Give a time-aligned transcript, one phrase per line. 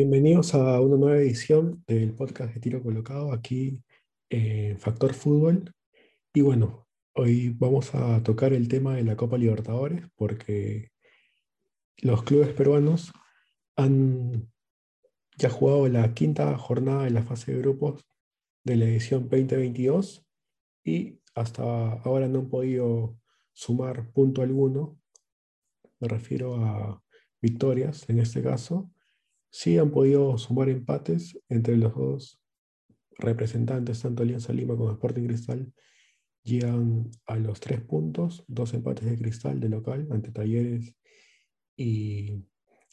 [0.00, 3.82] Bienvenidos a una nueva edición del podcast de Tiro Colocado aquí
[4.30, 5.74] en Factor Fútbol.
[6.32, 10.92] Y bueno, hoy vamos a tocar el tema de la Copa Libertadores porque
[11.96, 13.10] los clubes peruanos
[13.74, 14.48] han
[15.36, 18.06] ya jugado la quinta jornada de la fase de grupos
[18.62, 20.24] de la edición 2022
[20.84, 23.18] y hasta ahora no han podido
[23.52, 24.96] sumar punto alguno.
[25.98, 27.02] Me refiero a
[27.42, 28.92] victorias en este caso
[29.50, 32.40] sí han podido sumar empates entre los dos
[33.18, 35.72] representantes, tanto Alianza Lima como Sporting Cristal,
[36.44, 40.94] llegan a los tres puntos, dos empates de Cristal de local ante Talleres
[41.76, 42.44] y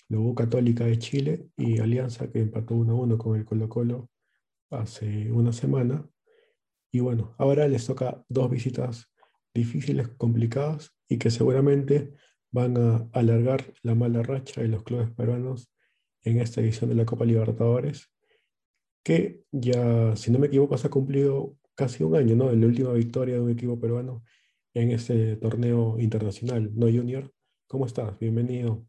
[0.09, 4.09] luego Católica de Chile y Alianza que empató 1 a 1 con el Colo Colo
[4.69, 6.07] hace una semana.
[6.91, 9.11] Y bueno, ahora les toca dos visitas
[9.53, 12.13] difíciles, complicadas y que seguramente
[12.51, 15.74] van a alargar la mala racha de los clubes peruanos
[16.25, 18.11] en esta edición de la Copa Libertadores,
[19.03, 22.51] que ya, si no me equivoco, se ha cumplido casi un año, ¿no?
[22.51, 24.23] En la última victoria de un equipo peruano
[24.73, 27.31] en este torneo internacional, ¿no, Junior?
[27.67, 28.17] ¿Cómo estás?
[28.19, 28.85] Bienvenido.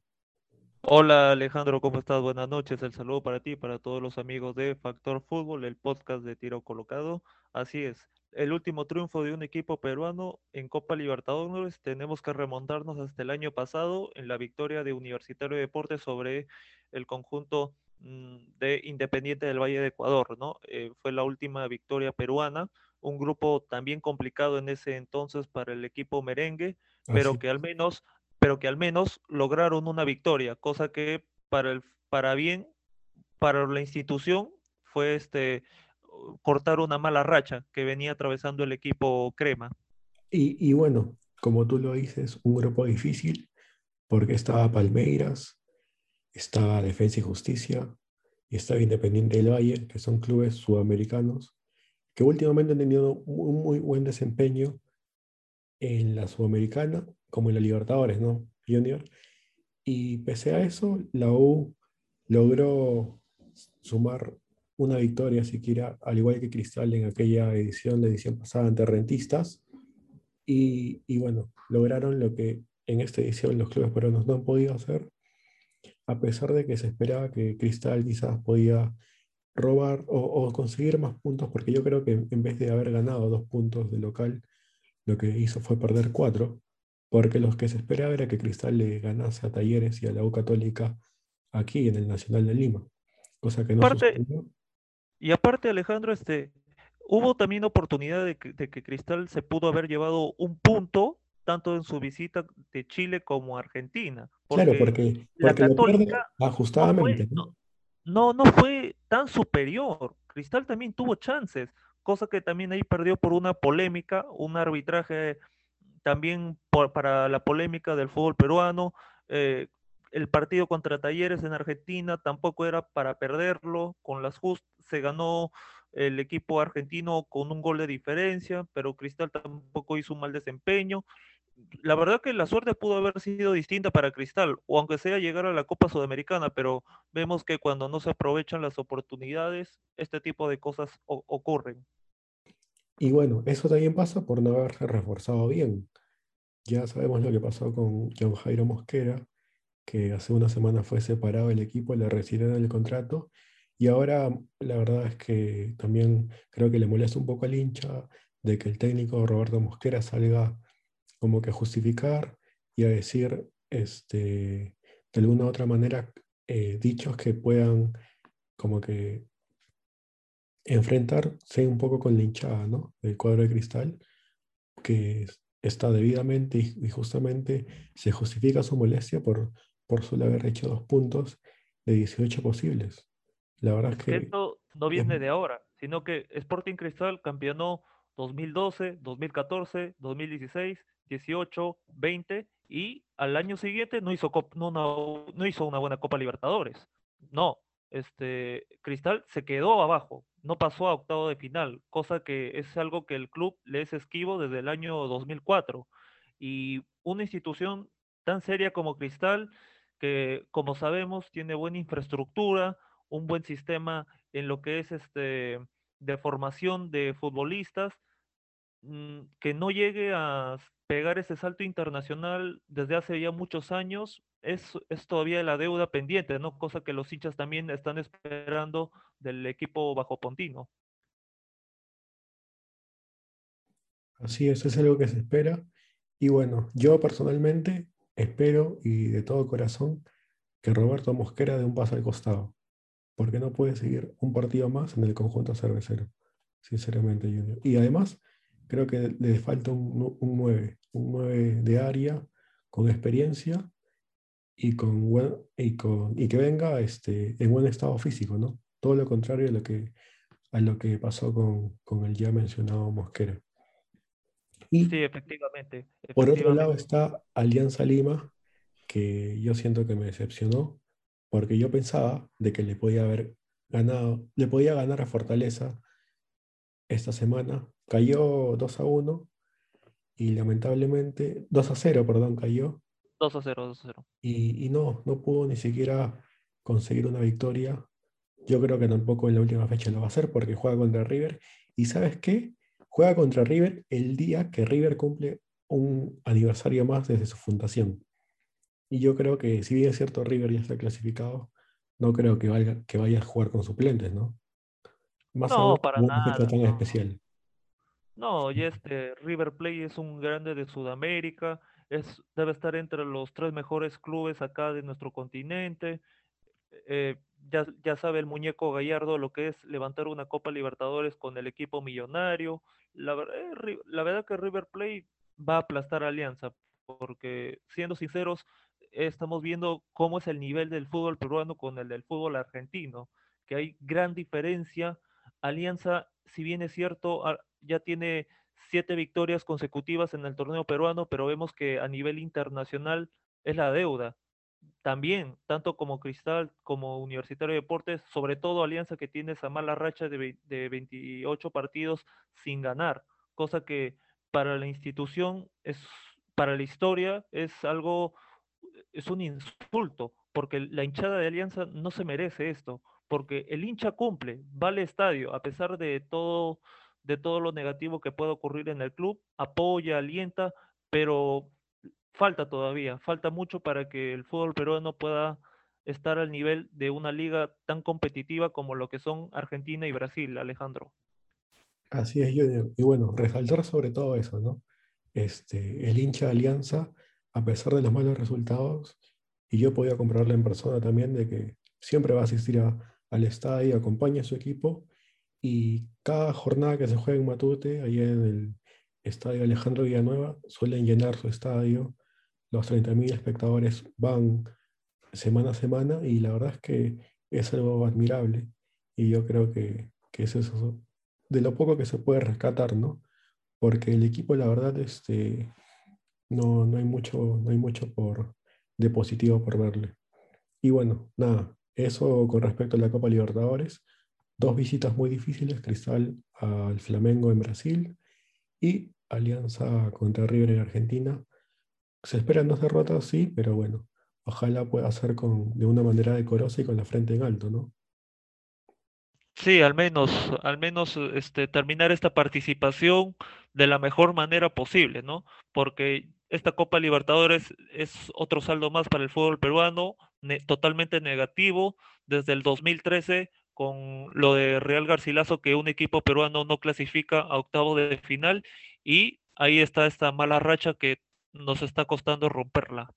[0.81, 2.23] Hola Alejandro, ¿cómo estás?
[2.23, 2.81] Buenas noches.
[2.83, 6.63] El saludo para ti, para todos los amigos de Factor Fútbol, el podcast de tiro
[6.63, 7.23] colocado.
[7.53, 11.81] Así es, el último triunfo de un equipo peruano en Copa Libertadores.
[11.81, 16.47] Tenemos que remontarnos hasta el año pasado en la victoria de Universitario de Deportes sobre
[16.93, 20.59] el conjunto mm, de Independiente del Valle de Ecuador, ¿no?
[20.69, 22.69] Eh, fue la última victoria peruana,
[23.01, 28.05] un grupo también complicado en ese entonces para el equipo merengue, pero que al menos,
[28.39, 32.69] pero que al menos lograron una victoria, cosa que para el para bien
[33.39, 34.51] para la institución
[34.85, 35.63] fue este
[36.43, 39.71] cortar una mala racha que venía atravesando el equipo Crema.
[40.31, 43.49] Y, y bueno, como tú lo dices, un grupo difícil
[44.09, 45.59] porque estaba Palmeiras,
[46.39, 47.95] estaba Defensa y Justicia
[48.49, 51.57] y estaba Independiente del Valle, que son clubes sudamericanos
[52.17, 54.81] que últimamente han tenido un muy buen desempeño
[55.81, 58.49] en la Sudamericana como en la Libertadores, ¿no?
[58.67, 59.05] Junior.
[59.85, 61.77] Y pese a eso, la U
[62.27, 63.21] logró
[63.83, 64.35] sumar
[64.79, 69.63] una victoria siquiera, al igual que Cristal en aquella edición, la edición pasada ante Rentistas.
[70.47, 74.75] Y, y bueno, lograron lo que en esta edición los clubes peruanos no han podido
[74.75, 75.11] hacer,
[76.07, 78.95] a pesar de que se esperaba que Cristal quizás podía
[79.55, 83.49] robar o, conseguir más puntos, porque yo creo que en vez de haber ganado dos
[83.49, 84.43] puntos de local,
[85.07, 86.61] lo que hizo fue perder cuatro,
[87.09, 90.25] porque los que se esperaba era que Cristal le ganase a Talleres y a la
[90.25, 90.99] U Católica
[91.53, 92.87] aquí en el Nacional de Lima,
[93.41, 94.45] cosa que no sucedió.
[95.19, 96.53] Y aparte, Alejandro, este,
[97.09, 101.77] hubo también oportunidad de que, de que Cristal se pudo haber llevado un punto tanto
[101.77, 104.29] en su visita de Chile como Argentina.
[104.49, 107.29] claro, porque, la Católica ajustadamente.
[108.05, 110.17] No, no, fue tan superior.
[110.27, 115.39] Cristal también tuvo chances, cosa que también ahí perdió por una polémica, un arbitraje
[116.03, 118.93] también para la polémica del fútbol peruano.
[119.29, 119.69] Eh,
[120.11, 125.53] el partido contra Talleres en Argentina tampoco era para perderlo, con las just se ganó
[125.93, 131.05] el equipo argentino con un gol de diferencia, pero Cristal tampoco hizo un mal desempeño
[131.83, 135.47] la verdad que la suerte pudo haber sido distinta para Cristal, o aunque sea llegar
[135.47, 140.49] a la Copa Sudamericana, pero vemos que cuando no se aprovechan las oportunidades, este tipo
[140.49, 141.87] de cosas ocurren.
[142.99, 145.89] Y bueno, eso también pasa por no haberse reforzado bien.
[146.65, 149.27] Ya sabemos lo que pasó con John Jairo Mosquera,
[149.85, 153.31] que hace una semana fue separado del equipo, le recibieron el contrato,
[153.79, 158.09] y ahora la verdad es que también creo que le molesta un poco al hincha
[158.43, 160.59] de que el técnico Roberto Mosquera salga
[161.19, 162.37] como que justificar
[162.77, 164.75] y a decir este,
[165.13, 166.13] de alguna u otra manera
[166.47, 167.93] eh, dichos que puedan
[168.57, 169.25] como que
[170.65, 172.95] enfrentarse un poco con la hinchada ¿no?
[173.01, 173.99] del cuadro de cristal,
[174.83, 175.27] que
[175.63, 179.53] está debidamente y, justamente se justifica su molestia por,
[179.87, 181.41] por solo haber hecho dos puntos
[181.85, 183.09] de 18 posibles.
[183.61, 184.17] La verdad es que...
[184.17, 187.83] Esto no viene de ahora, sino que Sporting Cristal campeonó
[188.17, 195.99] 2012, 2014, 2016 18, 20 y al año siguiente no hizo, no, hizo una buena
[195.99, 196.89] Copa Libertadores.
[197.31, 197.59] No,
[197.91, 203.07] este Cristal se quedó abajo, no pasó a octavo de final, cosa que es algo
[203.07, 205.87] que el club le es esquivo desde el año 2004.
[206.39, 207.89] Y una institución
[208.25, 209.51] tan seria como Cristal,
[209.99, 212.77] que como sabemos tiene buena infraestructura,
[213.09, 215.61] un buen sistema en lo que es este
[216.07, 217.93] de formación de futbolistas,
[218.83, 220.57] mm, que no llegue a
[220.87, 226.39] pegar ese salto internacional desde hace ya muchos años es, es todavía la deuda pendiente,
[226.39, 226.59] ¿no?
[226.59, 230.69] Cosa que los hinchas también están esperando del equipo bajo Pontino.
[234.21, 235.63] Así es, es algo que se espera.
[236.19, 240.05] Y bueno, yo personalmente espero y de todo corazón
[240.63, 242.56] que Roberto Mosquera dé un paso al costado,
[243.17, 246.07] porque no puede seguir un partido más en el conjunto cervecero,
[246.61, 247.59] sinceramente, Junior.
[247.65, 248.21] Y además,
[248.69, 252.25] creo que le falta un, un 9, un 9 de área,
[252.71, 253.69] con experiencia
[254.55, 255.11] y, con,
[255.57, 258.59] y, con, y que venga este, en buen estado físico, ¿no?
[258.81, 259.93] Todo lo contrario a lo que,
[260.53, 263.41] a lo que pasó con, con el ya mencionado Mosquera.
[264.71, 268.31] Y sí, efectivamente, Por otro lado está Alianza Lima,
[268.87, 270.79] que yo siento que me decepcionó,
[271.31, 273.35] porque yo pensaba de que le podía haber
[273.69, 275.79] ganado, le podía ganar a Fortaleza
[276.89, 277.69] esta semana.
[277.89, 279.29] Cayó 2 a 1
[280.17, 282.83] y lamentablemente 2 a 0, perdón, cayó.
[283.21, 284.07] 2 a 0, 2 a 0.
[284.23, 286.23] Y, y no, no pudo ni siquiera
[286.63, 287.85] conseguir una victoria.
[288.47, 291.05] Yo creo que tampoco en la última fecha lo va a hacer porque juega contra
[291.05, 291.41] River.
[291.75, 292.55] ¿Y sabes qué?
[292.89, 298.06] Juega contra River el día que River cumple un aniversario más desde su fundación.
[298.89, 301.51] Y yo creo que, si bien es cierto, River ya está clasificado,
[301.99, 304.39] no creo que, valga, que vaya a jugar con suplentes, ¿no?
[305.33, 306.37] Más no, para nada.
[306.47, 307.21] tan especial.
[308.15, 311.61] No, y este River Plate es un grande de Sudamérica,
[311.91, 316.01] es, debe estar entre los tres mejores clubes acá de nuestro continente.
[316.89, 317.17] Eh,
[317.51, 321.47] ya, ya, sabe el muñeco Gallardo lo que es levantar una Copa Libertadores con el
[321.47, 322.63] equipo millonario.
[322.95, 325.07] La, eh, la verdad que River Plate
[325.39, 326.53] va a aplastar a Alianza,
[326.87, 328.47] porque siendo sinceros,
[328.97, 333.09] estamos viendo cómo es el nivel del fútbol peruano con el del fútbol argentino,
[333.47, 334.99] que hay gran diferencia.
[335.41, 337.23] Alianza, si bien es cierto,
[337.61, 338.27] ya tiene
[338.71, 343.11] siete victorias consecutivas en el torneo peruano, pero vemos que a nivel internacional
[343.45, 344.17] es la deuda.
[344.83, 349.75] También, tanto como Cristal como Universitario de Deportes, sobre todo Alianza que tiene esa mala
[349.75, 352.07] racha de, de 28 partidos
[352.45, 353.05] sin ganar,
[353.35, 353.99] cosa que
[354.31, 355.79] para la institución es
[356.37, 358.15] para la historia es algo
[358.97, 363.93] es un insulto, porque la hinchada de Alianza no se merece esto, porque el hincha
[363.93, 366.61] cumple, va al estadio, a pesar de todo,
[367.03, 370.53] de todo lo negativo que pueda ocurrir en el club, apoya, alienta,
[370.91, 371.51] pero
[372.15, 375.39] falta todavía, falta mucho para que el fútbol peruano pueda
[375.85, 380.37] estar al nivel de una liga tan competitiva como lo que son Argentina y Brasil,
[380.39, 380.93] Alejandro.
[381.91, 382.73] Así es, Junior.
[382.77, 384.63] Y bueno, resaltar sobre todo eso, ¿no?
[385.15, 386.91] Este, el hincha de Alianza
[387.37, 388.99] a pesar de los malos resultados,
[389.51, 393.77] y yo podía comprarle en persona también, de que siempre va a asistir al estadio,
[393.77, 394.87] acompaña a su equipo,
[395.43, 398.55] y cada jornada que se juega en Matute, ahí en el
[399.05, 401.95] estadio Alejandro Villanueva, suelen llenar su estadio,
[402.51, 404.45] los 30.000 espectadores van
[405.13, 406.97] semana a semana, y la verdad es que
[407.31, 408.49] es algo admirable,
[408.97, 410.81] y yo creo que, que es eso,
[411.29, 413.03] de lo poco que se puede rescatar, ¿no?
[413.59, 415.53] Porque el equipo, la verdad, este,
[416.29, 418.35] no, no hay mucho, no hay mucho por,
[418.77, 419.95] de positivo por verle.
[420.61, 423.85] Y bueno, nada, eso con respecto a la Copa Libertadores.
[424.39, 427.97] Dos visitas muy difíciles, Cristal al Flamengo en Brasil
[428.61, 431.23] y Alianza contra River en Argentina.
[432.03, 433.87] Se esperan dos derrotas, sí, pero bueno,
[434.25, 437.73] ojalá pueda ser con, de una manera decorosa y con la frente en alto, ¿no?
[439.37, 440.11] Sí, al menos,
[440.43, 443.15] al menos este, terminar esta participación
[443.53, 445.27] de la mejor manera posible, ¿no?
[445.53, 449.97] Porque esta Copa Libertadores es otro saldo más para el fútbol peruano,
[450.47, 456.59] totalmente negativo desde el 2013 con lo de Real Garcilaso que un equipo peruano no
[456.59, 458.43] clasifica a octavo de final
[458.85, 461.01] y ahí está esta mala racha que
[461.33, 462.91] nos está costando romperla.